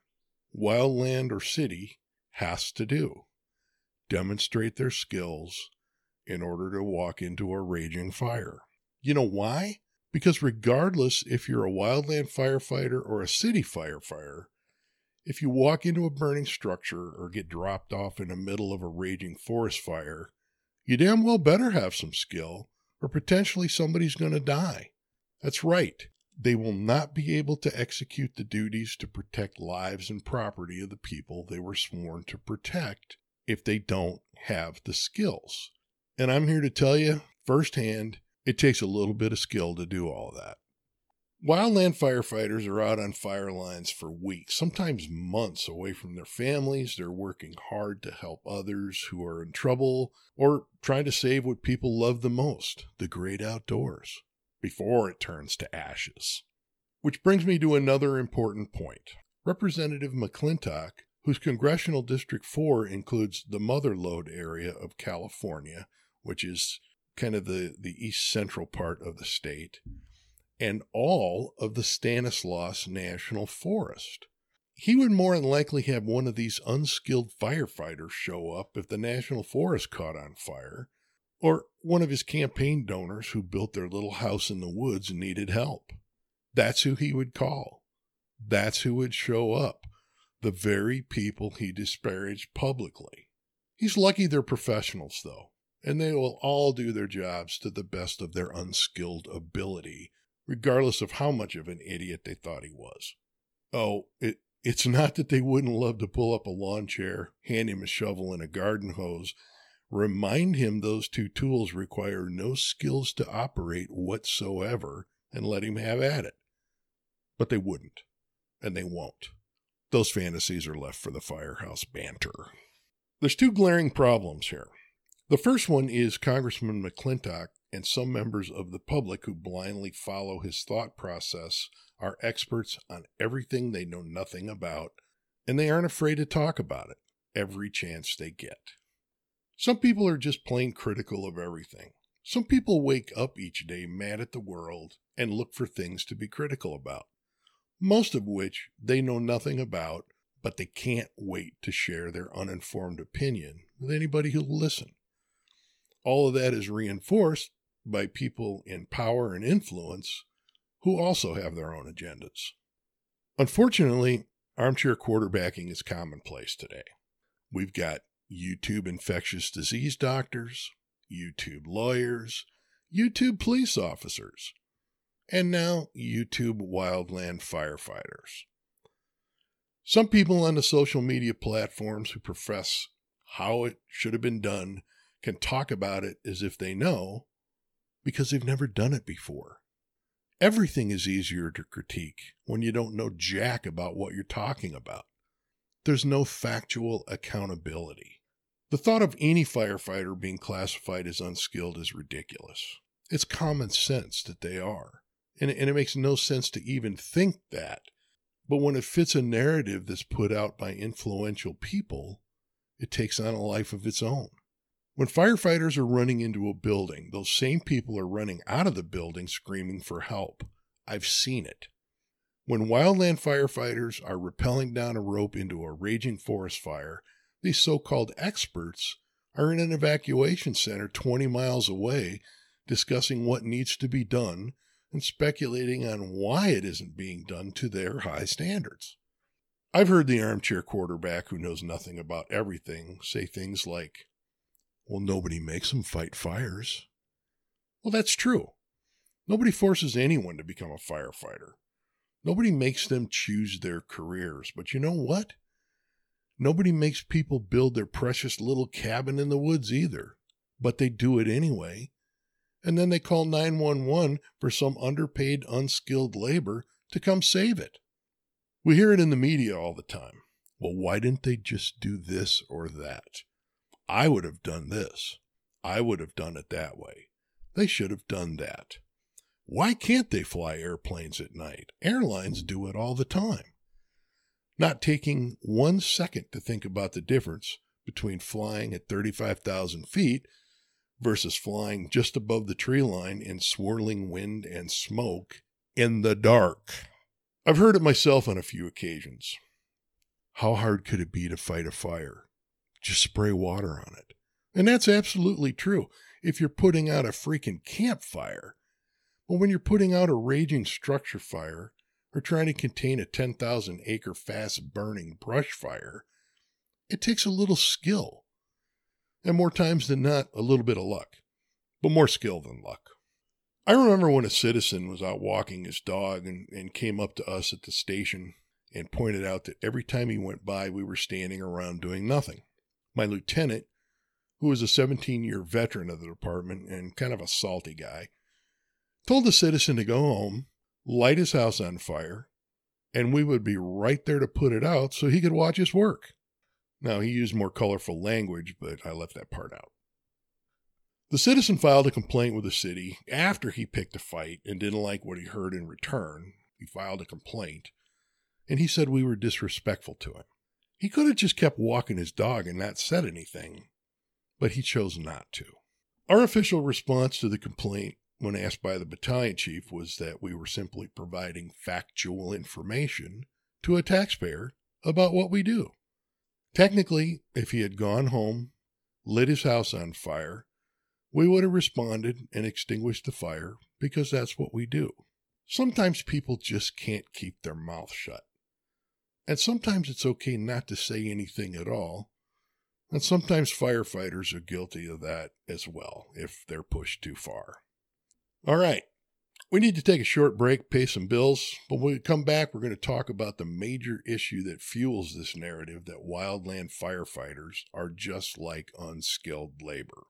wildland 0.56 1.32
or 1.32 1.40
city 1.40 1.98
has 2.32 2.70
to 2.72 2.86
do 2.86 3.22
demonstrate 4.08 4.76
their 4.76 4.90
skills 4.90 5.70
in 6.26 6.42
order 6.42 6.70
to 6.72 6.82
walk 6.82 7.22
into 7.22 7.52
a 7.52 7.60
raging 7.60 8.10
fire. 8.10 8.60
You 9.00 9.14
know 9.14 9.26
why? 9.26 9.76
Because 10.12 10.42
regardless 10.42 11.22
if 11.26 11.48
you're 11.48 11.66
a 11.66 11.70
wildland 11.70 12.32
firefighter 12.32 13.00
or 13.04 13.22
a 13.22 13.28
city 13.28 13.62
firefighter, 13.62 14.44
if 15.26 15.42
you 15.42 15.50
walk 15.50 15.84
into 15.84 16.06
a 16.06 16.10
burning 16.10 16.46
structure 16.46 17.10
or 17.10 17.28
get 17.28 17.48
dropped 17.48 17.92
off 17.92 18.20
in 18.20 18.28
the 18.28 18.36
middle 18.36 18.72
of 18.72 18.80
a 18.80 18.88
raging 18.88 19.34
forest 19.34 19.80
fire, 19.80 20.30
you 20.84 20.96
damn 20.96 21.24
well 21.24 21.36
better 21.36 21.72
have 21.72 21.96
some 21.96 22.14
skill, 22.14 22.68
or 23.02 23.08
potentially 23.08 23.66
somebody's 23.66 24.14
going 24.14 24.32
to 24.32 24.40
die. 24.40 24.90
That's 25.42 25.64
right. 25.64 26.00
They 26.38 26.54
will 26.54 26.72
not 26.72 27.12
be 27.12 27.36
able 27.36 27.56
to 27.56 27.78
execute 27.78 28.36
the 28.36 28.44
duties 28.44 28.94
to 29.00 29.08
protect 29.08 29.60
lives 29.60 30.10
and 30.10 30.24
property 30.24 30.80
of 30.80 30.90
the 30.90 30.96
people 30.96 31.44
they 31.44 31.58
were 31.58 31.74
sworn 31.74 32.22
to 32.28 32.38
protect 32.38 33.16
if 33.48 33.64
they 33.64 33.78
don't 33.78 34.20
have 34.44 34.80
the 34.84 34.94
skills. 34.94 35.72
And 36.18 36.30
I'm 36.30 36.46
here 36.46 36.60
to 36.60 36.70
tell 36.70 36.96
you 36.96 37.22
firsthand, 37.46 38.18
it 38.44 38.58
takes 38.58 38.80
a 38.80 38.86
little 38.86 39.14
bit 39.14 39.32
of 39.32 39.40
skill 39.40 39.74
to 39.74 39.86
do 39.86 40.08
all 40.08 40.32
that. 40.36 40.58
Wildland 41.44 41.96
firefighters 41.98 42.66
are 42.66 42.80
out 42.80 42.98
on 42.98 43.12
fire 43.12 43.52
lines 43.52 43.90
for 43.90 44.10
weeks, 44.10 44.54
sometimes 44.54 45.06
months 45.10 45.68
away 45.68 45.92
from 45.92 46.14
their 46.14 46.24
families. 46.24 46.96
They're 46.96 47.10
working 47.10 47.54
hard 47.68 48.02
to 48.02 48.10
help 48.10 48.40
others 48.46 49.08
who 49.10 49.24
are 49.24 49.42
in 49.42 49.52
trouble 49.52 50.12
or 50.36 50.66
trying 50.82 51.04
to 51.04 51.12
save 51.12 51.44
what 51.44 51.62
people 51.62 51.98
love 51.98 52.22
the 52.22 52.30
most 52.30 52.86
the 52.98 53.06
great 53.06 53.42
outdoors 53.42 54.22
before 54.62 55.10
it 55.10 55.20
turns 55.20 55.56
to 55.56 55.76
ashes. 55.76 56.42
Which 57.02 57.22
brings 57.22 57.44
me 57.44 57.58
to 57.58 57.74
another 57.74 58.18
important 58.18 58.72
point. 58.72 59.10
Representative 59.44 60.12
McClintock, 60.12 60.92
whose 61.24 61.38
congressional 61.38 62.02
District 62.02 62.44
4 62.44 62.86
includes 62.86 63.44
the 63.48 63.60
Mother 63.60 63.94
Lode 63.94 64.28
area 64.28 64.72
of 64.72 64.96
California, 64.96 65.86
which 66.22 66.42
is 66.42 66.80
kind 67.16 67.34
of 67.34 67.44
the, 67.44 67.74
the 67.78 67.94
east 67.98 68.28
central 68.30 68.66
part 68.66 69.00
of 69.06 69.18
the 69.18 69.24
state, 69.24 69.80
and 70.58 70.82
all 70.92 71.54
of 71.58 71.74
the 71.74 71.82
Stanislaus 71.82 72.86
National 72.88 73.46
Forest. 73.46 74.26
He 74.74 74.96
would 74.96 75.10
more 75.10 75.34
than 75.34 75.44
likely 75.44 75.82
have 75.82 76.04
one 76.04 76.26
of 76.26 76.34
these 76.34 76.60
unskilled 76.66 77.30
firefighters 77.40 78.10
show 78.10 78.52
up 78.52 78.70
if 78.74 78.88
the 78.88 78.98
National 78.98 79.42
Forest 79.42 79.90
caught 79.90 80.16
on 80.16 80.34
fire, 80.36 80.88
or 81.40 81.64
one 81.80 82.02
of 82.02 82.10
his 82.10 82.22
campaign 82.22 82.84
donors 82.84 83.28
who 83.28 83.42
built 83.42 83.72
their 83.72 83.88
little 83.88 84.12
house 84.12 84.50
in 84.50 84.60
the 84.60 84.72
woods 84.72 85.12
needed 85.12 85.50
help. 85.50 85.92
That's 86.54 86.82
who 86.82 86.94
he 86.94 87.12
would 87.12 87.34
call. 87.34 87.82
That's 88.44 88.82
who 88.82 88.94
would 88.94 89.14
show 89.14 89.52
up. 89.52 89.86
The 90.42 90.50
very 90.50 91.02
people 91.02 91.50
he 91.58 91.72
disparaged 91.72 92.54
publicly. 92.54 93.28
He's 93.76 93.96
lucky 93.96 94.26
they're 94.26 94.42
professionals, 94.42 95.20
though 95.24 95.50
and 95.86 96.00
they 96.00 96.12
will 96.12 96.38
all 96.42 96.72
do 96.72 96.90
their 96.90 97.06
jobs 97.06 97.58
to 97.58 97.70
the 97.70 97.84
best 97.84 98.20
of 98.20 98.32
their 98.32 98.50
unskilled 98.50 99.28
ability, 99.32 100.10
regardless 100.46 101.02
of 101.02 101.12
how 101.12 101.30
much 101.30 101.56
of 101.56 101.68
an 101.68 101.80
idiot 101.84 102.22
they 102.24 102.34
thought 102.34 102.64
he 102.64 102.72
was. 102.72 103.14
Oh, 103.72 104.06
it, 104.20 104.38
it's 104.62 104.86
not 104.86 105.14
that 105.16 105.28
they 105.28 105.40
wouldn't 105.40 105.72
love 105.72 105.98
to 105.98 106.08
pull 106.08 106.34
up 106.34 106.46
a 106.46 106.50
lawn 106.50 106.86
chair, 106.86 107.32
hand 107.44 107.70
him 107.70 107.82
a 107.82 107.86
shovel 107.86 108.32
and 108.32 108.42
a 108.42 108.48
garden 108.48 108.94
hose, 108.94 109.34
remind 109.90 110.56
him 110.56 110.80
those 110.80 111.08
two 111.08 111.28
tools 111.28 111.72
require 111.72 112.26
no 112.28 112.54
skills 112.54 113.12
to 113.14 113.30
operate 113.30 113.88
whatsoever, 113.90 115.06
and 115.32 115.44
let 115.44 115.62
him 115.62 115.76
have 115.76 116.00
at 116.00 116.24
it. 116.24 116.34
But 117.38 117.48
they 117.48 117.58
wouldn't, 117.58 118.00
and 118.62 118.76
they 118.76 118.84
won't. 118.84 119.30
Those 119.92 120.10
fantasies 120.10 120.66
are 120.66 120.76
left 120.76 120.96
for 120.96 121.10
the 121.10 121.20
firehouse 121.20 121.84
banter. 121.84 122.50
There's 123.20 123.36
two 123.36 123.52
glaring 123.52 123.90
problems 123.90 124.48
here. 124.48 124.68
The 125.28 125.36
first 125.36 125.68
one 125.68 125.88
is 125.88 126.18
Congressman 126.18 126.82
McClintock 126.82 127.48
and 127.72 127.86
some 127.86 128.12
members 128.12 128.50
of 128.50 128.70
the 128.70 128.78
public 128.78 129.24
who 129.26 129.34
blindly 129.34 129.90
follow 129.90 130.40
his 130.40 130.62
thought 130.62 130.96
process 130.96 131.68
are 131.98 132.18
experts 132.22 132.78
on 132.88 133.04
everything 133.18 133.72
they 133.72 133.84
know 133.84 134.02
nothing 134.02 134.48
about, 134.48 134.92
and 135.46 135.58
they 135.58 135.70
aren't 135.70 135.86
afraid 135.86 136.16
to 136.16 136.26
talk 136.26 136.58
about 136.58 136.90
it 136.90 136.98
every 137.34 137.70
chance 137.70 138.16
they 138.16 138.30
get. 138.30 138.58
Some 139.56 139.78
people 139.78 140.06
are 140.06 140.18
just 140.18 140.44
plain 140.44 140.72
critical 140.72 141.26
of 141.26 141.38
everything. 141.38 141.92
Some 142.22 142.44
people 142.44 142.82
wake 142.82 143.12
up 143.16 143.38
each 143.38 143.66
day 143.66 143.86
mad 143.86 144.20
at 144.20 144.32
the 144.32 144.40
world 144.40 144.94
and 145.16 145.32
look 145.32 145.54
for 145.54 145.66
things 145.66 146.04
to 146.06 146.14
be 146.14 146.28
critical 146.28 146.74
about, 146.74 147.06
most 147.80 148.14
of 148.14 148.26
which 148.26 148.68
they 148.82 149.00
know 149.00 149.18
nothing 149.18 149.60
about, 149.60 150.06
but 150.42 150.56
they 150.56 150.66
can't 150.66 151.08
wait 151.16 151.54
to 151.62 151.72
share 151.72 152.10
their 152.10 152.36
uninformed 152.36 153.00
opinion 153.00 153.60
with 153.78 153.90
anybody 153.90 154.30
who'll 154.30 154.58
listen. 154.58 154.94
All 156.04 156.28
of 156.28 156.34
that 156.34 156.54
is 156.54 156.70
reinforced 156.70 157.50
by 157.90 158.06
people 158.06 158.62
in 158.66 158.86
power 158.86 159.34
and 159.34 159.44
influence 159.44 160.24
who 160.82 161.00
also 161.00 161.34
have 161.34 161.54
their 161.54 161.74
own 161.74 161.92
agendas. 161.92 162.50
Unfortunately, 163.38 164.24
armchair 164.58 164.96
quarterbacking 164.96 165.70
is 165.70 165.82
commonplace 165.82 166.56
today. 166.56 166.84
We've 167.52 167.72
got 167.72 168.00
YouTube 168.30 168.86
infectious 168.86 169.50
disease 169.50 169.96
doctors, 169.96 170.70
YouTube 171.12 171.62
lawyers, 171.66 172.44
YouTube 172.94 173.38
police 173.38 173.76
officers, 173.76 174.52
and 175.30 175.50
now 175.50 175.88
YouTube 175.96 176.60
wildland 176.60 177.40
firefighters. 177.40 178.44
Some 179.84 180.08
people 180.08 180.44
on 180.44 180.56
the 180.56 180.62
social 180.62 181.02
media 181.02 181.34
platforms 181.34 182.10
who 182.10 182.20
profess 182.20 182.88
how 183.36 183.64
it 183.64 183.78
should 183.86 184.12
have 184.12 184.22
been 184.22 184.40
done 184.40 184.82
can 185.22 185.36
talk 185.38 185.70
about 185.70 186.04
it 186.04 186.16
as 186.24 186.42
if 186.42 186.58
they 186.58 186.74
know 186.74 187.26
because 188.06 188.30
they've 188.30 188.44
never 188.44 188.68
done 188.68 188.92
it 188.92 189.04
before. 189.04 189.58
Everything 190.40 190.92
is 190.92 191.08
easier 191.08 191.50
to 191.50 191.64
critique 191.64 192.20
when 192.44 192.62
you 192.62 192.70
don't 192.70 192.94
know 192.94 193.10
jack 193.10 193.66
about 193.66 193.96
what 193.96 194.14
you're 194.14 194.22
talking 194.22 194.76
about. 194.76 195.06
There's 195.84 196.04
no 196.04 196.24
factual 196.24 197.02
accountability. 197.08 198.20
The 198.70 198.78
thought 198.78 199.02
of 199.02 199.16
any 199.18 199.44
firefighter 199.44 200.18
being 200.18 200.38
classified 200.38 201.08
as 201.08 201.20
unskilled 201.20 201.78
is 201.78 201.94
ridiculous. 201.94 202.76
It's 203.10 203.24
common 203.24 203.70
sense 203.70 204.22
that 204.22 204.40
they 204.40 204.56
are. 204.56 205.00
And, 205.40 205.50
it 205.50 205.74
makes 205.74 205.96
no 205.96 206.14
sense 206.14 206.48
to 206.50 206.62
even 206.62 206.96
think 206.96 207.38
that. 207.50 207.82
But 208.48 208.58
when 208.58 208.76
it 208.76 208.84
fits 208.84 209.16
a 209.16 209.22
narrative 209.22 209.86
that's 209.86 210.04
put 210.04 210.30
out 210.30 210.56
by 210.56 210.74
influential 210.74 211.54
people, 211.54 212.20
it 212.78 212.92
takes 212.92 213.18
on 213.18 213.34
a 213.34 213.42
life 213.42 213.72
of 213.72 213.84
its 213.84 214.00
own. 214.00 214.28
When 214.96 215.08
firefighters 215.08 215.76
are 215.76 215.84
running 215.86 216.22
into 216.22 216.48
a 216.48 216.54
building, 216.54 217.10
those 217.12 217.30
same 217.30 217.60
people 217.60 217.98
are 217.98 218.08
running 218.08 218.40
out 218.46 218.66
of 218.66 218.74
the 218.74 218.82
building 218.82 219.28
screaming 219.28 219.82
for 219.82 220.00
help. 220.00 220.42
I've 220.88 221.06
seen 221.06 221.44
it. 221.44 221.66
When 222.46 222.68
wildland 222.68 223.20
firefighters 223.20 224.00
are 224.02 224.16
rappelling 224.16 224.72
down 224.72 224.96
a 224.96 225.02
rope 225.02 225.36
into 225.36 225.62
a 225.62 225.72
raging 225.72 226.16
forest 226.16 226.60
fire, 226.60 227.02
these 227.42 227.58
so 227.58 227.78
called 227.78 228.12
experts 228.16 228.96
are 229.34 229.52
in 229.52 229.60
an 229.60 229.70
evacuation 229.70 230.54
center 230.54 230.88
20 230.88 231.26
miles 231.26 231.68
away 231.68 232.22
discussing 232.66 233.26
what 233.26 233.44
needs 233.44 233.76
to 233.76 233.88
be 233.88 234.02
done 234.02 234.54
and 234.94 235.02
speculating 235.02 235.86
on 235.86 236.08
why 236.08 236.48
it 236.48 236.64
isn't 236.64 236.96
being 236.96 237.22
done 237.28 237.52
to 237.52 237.68
their 237.68 238.00
high 238.00 238.24
standards. 238.24 238.96
I've 239.74 239.88
heard 239.88 240.06
the 240.06 240.22
armchair 240.22 240.62
quarterback 240.62 241.28
who 241.28 241.36
knows 241.36 241.62
nothing 241.62 241.98
about 241.98 242.24
everything 242.30 243.00
say 243.02 243.26
things 243.26 243.66
like, 243.66 244.06
well, 244.86 245.00
nobody 245.00 245.40
makes 245.40 245.70
them 245.70 245.82
fight 245.82 246.14
fires. 246.14 246.86
Well, 247.82 247.90
that's 247.90 248.14
true. 248.14 248.50
Nobody 249.28 249.50
forces 249.50 249.96
anyone 249.96 250.36
to 250.36 250.44
become 250.44 250.70
a 250.70 250.92
firefighter. 250.92 251.52
Nobody 252.24 252.50
makes 252.50 252.86
them 252.86 253.08
choose 253.10 253.60
their 253.60 253.80
careers. 253.80 254.52
But 254.54 254.72
you 254.72 254.80
know 254.80 254.92
what? 254.92 255.32
Nobody 256.38 256.70
makes 256.70 257.02
people 257.02 257.40
build 257.40 257.74
their 257.74 257.86
precious 257.86 258.40
little 258.40 258.66
cabin 258.66 259.18
in 259.18 259.28
the 259.28 259.38
woods 259.38 259.72
either. 259.72 260.16
But 260.60 260.78
they 260.78 260.88
do 260.88 261.18
it 261.18 261.28
anyway. 261.28 261.90
And 262.64 262.76
then 262.76 262.88
they 262.88 262.98
call 262.98 263.24
911 263.24 264.18
for 264.40 264.50
some 264.50 264.76
underpaid, 264.78 265.44
unskilled 265.48 266.16
labor 266.16 266.64
to 266.92 267.00
come 267.00 267.22
save 267.22 267.58
it. 267.58 267.78
We 268.64 268.74
hear 268.74 268.92
it 268.92 269.00
in 269.00 269.10
the 269.10 269.16
media 269.16 269.56
all 269.56 269.74
the 269.74 269.82
time. 269.82 270.22
Well, 270.58 270.74
why 270.74 270.98
didn't 270.98 271.22
they 271.22 271.36
just 271.36 271.80
do 271.80 271.96
this 271.96 272.42
or 272.48 272.68
that? 272.68 273.22
I 273.88 274.08
would 274.08 274.24
have 274.24 274.42
done 274.42 274.68
this. 274.70 275.18
I 275.62 275.80
would 275.80 276.00
have 276.00 276.14
done 276.14 276.36
it 276.36 276.50
that 276.50 276.78
way. 276.78 277.08
They 277.54 277.66
should 277.66 277.90
have 277.90 278.06
done 278.08 278.36
that. 278.36 278.78
Why 279.46 279.74
can't 279.74 280.10
they 280.10 280.22
fly 280.22 280.56
airplanes 280.56 281.20
at 281.20 281.34
night? 281.34 281.70
Airlines 281.82 282.42
do 282.42 282.66
it 282.66 282.74
all 282.74 282.94
the 282.94 283.04
time. 283.04 283.44
Not 284.58 284.82
taking 284.82 285.36
one 285.40 285.80
second 285.80 286.26
to 286.32 286.40
think 286.40 286.64
about 286.64 286.92
the 286.92 287.00
difference 287.00 287.58
between 287.84 288.18
flying 288.18 288.74
at 288.74 288.88
35,000 288.88 289.88
feet 289.88 290.26
versus 291.00 291.36
flying 291.36 291.88
just 291.90 292.16
above 292.16 292.46
the 292.46 292.54
tree 292.54 292.82
line 292.82 293.22
in 293.22 293.38
swirling 293.38 294.10
wind 294.10 294.44
and 294.44 294.70
smoke 294.70 295.42
in 295.76 296.02
the 296.02 296.14
dark. 296.14 296.72
I've 297.46 297.58
heard 297.58 297.76
it 297.76 297.82
myself 297.82 298.26
on 298.26 298.38
a 298.38 298.42
few 298.42 298.66
occasions. 298.66 299.36
How 300.34 300.54
hard 300.54 300.84
could 300.84 301.00
it 301.00 301.12
be 301.12 301.28
to 301.28 301.36
fight 301.36 301.66
a 301.66 301.70
fire? 301.70 302.24
Just 302.86 303.02
spray 303.02 303.32
water 303.32 303.80
on 303.80 303.96
it. 303.98 304.14
And 304.54 304.68
that's 304.68 304.86
absolutely 304.86 305.52
true 305.52 305.88
if 306.22 306.38
you're 306.38 306.48
putting 306.48 306.88
out 306.88 307.04
a 307.04 307.08
freaking 307.08 307.64
campfire. 307.64 308.54
But 309.28 309.40
when 309.40 309.50
you're 309.50 309.58
putting 309.58 309.92
out 309.92 310.08
a 310.08 310.14
raging 310.14 310.64
structure 310.64 311.18
fire 311.18 311.72
or 312.14 312.20
trying 312.20 312.46
to 312.46 312.52
contain 312.52 313.00
a 313.00 313.04
10,000 313.04 313.80
acre 313.86 314.14
fast 314.14 314.72
burning 314.72 315.18
brush 315.20 315.50
fire, 315.50 316.04
it 316.88 317.00
takes 317.00 317.24
a 317.26 317.30
little 317.30 317.56
skill. 317.56 318.22
And 319.24 319.36
more 319.36 319.50
times 319.50 319.88
than 319.88 320.02
not, 320.02 320.28
a 320.32 320.40
little 320.40 320.64
bit 320.64 320.78
of 320.78 320.84
luck, 320.84 321.16
but 321.82 321.90
more 321.90 322.06
skill 322.06 322.40
than 322.40 322.62
luck. 322.62 322.90
I 323.66 323.72
remember 323.72 324.08
when 324.08 324.24
a 324.24 324.30
citizen 324.30 324.86
was 324.86 325.02
out 325.02 325.20
walking 325.20 325.64
his 325.64 325.80
dog 325.80 326.24
and, 326.24 326.48
and 326.52 326.72
came 326.72 327.00
up 327.00 327.16
to 327.16 327.28
us 327.28 327.52
at 327.52 327.62
the 327.62 327.72
station 327.72 328.34
and 328.72 328.92
pointed 328.92 329.26
out 329.26 329.42
that 329.44 329.56
every 329.60 329.82
time 329.82 330.08
he 330.08 330.18
went 330.18 330.46
by, 330.46 330.70
we 330.70 330.84
were 330.84 330.94
standing 330.94 331.42
around 331.42 331.80
doing 331.80 332.06
nothing. 332.06 332.42
My 332.96 333.04
lieutenant, 333.04 333.66
who 334.40 334.48
was 334.48 334.62
a 334.62 334.68
17 334.68 335.22
year 335.22 335.42
veteran 335.42 335.90
of 335.90 336.00
the 336.00 336.06
department 336.06 336.68
and 336.68 336.96
kind 336.96 337.12
of 337.12 337.20
a 337.20 337.28
salty 337.28 337.74
guy, 337.74 338.08
told 339.06 339.24
the 339.24 339.32
citizen 339.32 339.76
to 339.76 339.84
go 339.84 340.00
home, 340.00 340.46
light 340.86 341.18
his 341.18 341.32
house 341.32 341.60
on 341.60 341.76
fire, 341.76 342.28
and 342.94 343.12
we 343.12 343.22
would 343.22 343.44
be 343.44 343.58
right 343.58 344.04
there 344.06 344.18
to 344.18 344.26
put 344.26 344.52
it 344.52 344.64
out 344.64 344.94
so 344.94 345.08
he 345.08 345.20
could 345.20 345.32
watch 345.32 345.58
his 345.58 345.74
work. 345.74 346.14
Now, 346.80 347.00
he 347.00 347.10
used 347.10 347.34
more 347.34 347.50
colorful 347.50 348.02
language, 348.02 348.56
but 348.58 348.78
I 348.84 348.92
left 348.92 349.14
that 349.14 349.30
part 349.30 349.52
out. 349.52 349.72
The 351.10 351.18
citizen 351.18 351.58
filed 351.58 351.86
a 351.86 351.90
complaint 351.90 352.34
with 352.34 352.44
the 352.44 352.50
city 352.50 352.98
after 353.10 353.50
he 353.50 353.66
picked 353.66 353.94
a 353.94 354.00
fight 354.00 354.40
and 354.44 354.58
didn't 354.58 354.80
like 354.80 355.04
what 355.04 355.18
he 355.18 355.24
heard 355.24 355.54
in 355.54 355.68
return. 355.68 356.32
He 356.58 356.66
filed 356.66 357.02
a 357.02 357.06
complaint, 357.06 357.70
and 358.48 358.58
he 358.58 358.66
said 358.66 358.88
we 358.88 359.04
were 359.04 359.16
disrespectful 359.16 359.94
to 360.00 360.14
him. 360.14 360.24
He 360.78 360.88
could 360.88 361.06
have 361.06 361.16
just 361.16 361.36
kept 361.36 361.58
walking 361.58 361.96
his 361.96 362.12
dog 362.12 362.46
and 362.46 362.58
not 362.58 362.78
said 362.78 363.04
anything, 363.06 363.68
but 364.38 364.52
he 364.52 364.62
chose 364.62 364.98
not 364.98 365.26
to. 365.32 365.44
Our 366.08 366.22
official 366.22 366.62
response 366.62 367.18
to 367.18 367.28
the 367.28 367.38
complaint, 367.38 367.96
when 368.18 368.36
asked 368.36 368.62
by 368.62 368.78
the 368.78 368.86
battalion 368.86 369.36
chief, 369.36 369.72
was 369.72 369.96
that 369.96 370.22
we 370.22 370.34
were 370.34 370.46
simply 370.46 370.86
providing 370.86 371.52
factual 371.56 372.32
information 372.32 373.24
to 373.62 373.76
a 373.76 373.82
taxpayer 373.82 374.52
about 374.84 375.12
what 375.12 375.30
we 375.30 375.42
do. 375.42 375.70
Technically, 376.54 377.22
if 377.34 377.50
he 377.50 377.60
had 377.60 377.76
gone 377.76 378.08
home, 378.08 378.52
lit 379.04 379.28
his 379.28 379.42
house 379.42 379.74
on 379.74 379.92
fire, 379.92 380.46
we 381.12 381.26
would 381.26 381.42
have 381.42 381.52
responded 381.52 382.28
and 382.32 382.46
extinguished 382.46 383.06
the 383.06 383.12
fire 383.12 383.54
because 383.80 384.10
that's 384.10 384.38
what 384.38 384.54
we 384.54 384.66
do. 384.66 384.90
Sometimes 385.46 386.02
people 386.02 386.38
just 386.40 386.76
can't 386.76 387.12
keep 387.12 387.36
their 387.42 387.54
mouth 387.54 387.92
shut. 387.92 388.22
And 389.26 389.38
sometimes 389.38 389.88
it's 389.88 390.06
okay 390.06 390.36
not 390.36 390.68
to 390.68 390.76
say 390.76 391.08
anything 391.08 391.54
at 391.54 391.68
all. 391.68 392.10
And 392.90 393.02
sometimes 393.02 393.50
firefighters 393.50 394.32
are 394.34 394.40
guilty 394.40 394.88
of 394.88 395.00
that 395.00 395.32
as 395.48 395.66
well 395.66 396.06
if 396.14 396.44
they're 396.46 396.62
pushed 396.62 397.02
too 397.02 397.16
far. 397.16 397.62
All 398.46 398.56
right. 398.56 398.84
We 399.50 399.60
need 399.60 399.76
to 399.76 399.82
take 399.82 400.00
a 400.00 400.04
short 400.04 400.36
break, 400.36 400.70
pay 400.70 400.86
some 400.86 401.06
bills, 401.06 401.54
but 401.68 401.76
when 401.76 401.94
we 401.94 401.98
come 402.00 402.24
back, 402.24 402.52
we're 402.52 402.60
going 402.60 402.74
to 402.74 402.80
talk 402.80 403.08
about 403.08 403.38
the 403.38 403.44
major 403.44 404.00
issue 404.06 404.42
that 404.44 404.62
fuels 404.62 405.14
this 405.14 405.36
narrative 405.36 405.84
that 405.84 406.06
wildland 406.08 406.72
firefighters 406.76 407.58
are 407.72 407.88
just 407.88 408.38
like 408.38 408.72
unskilled 408.78 409.62
labor. 409.62 410.04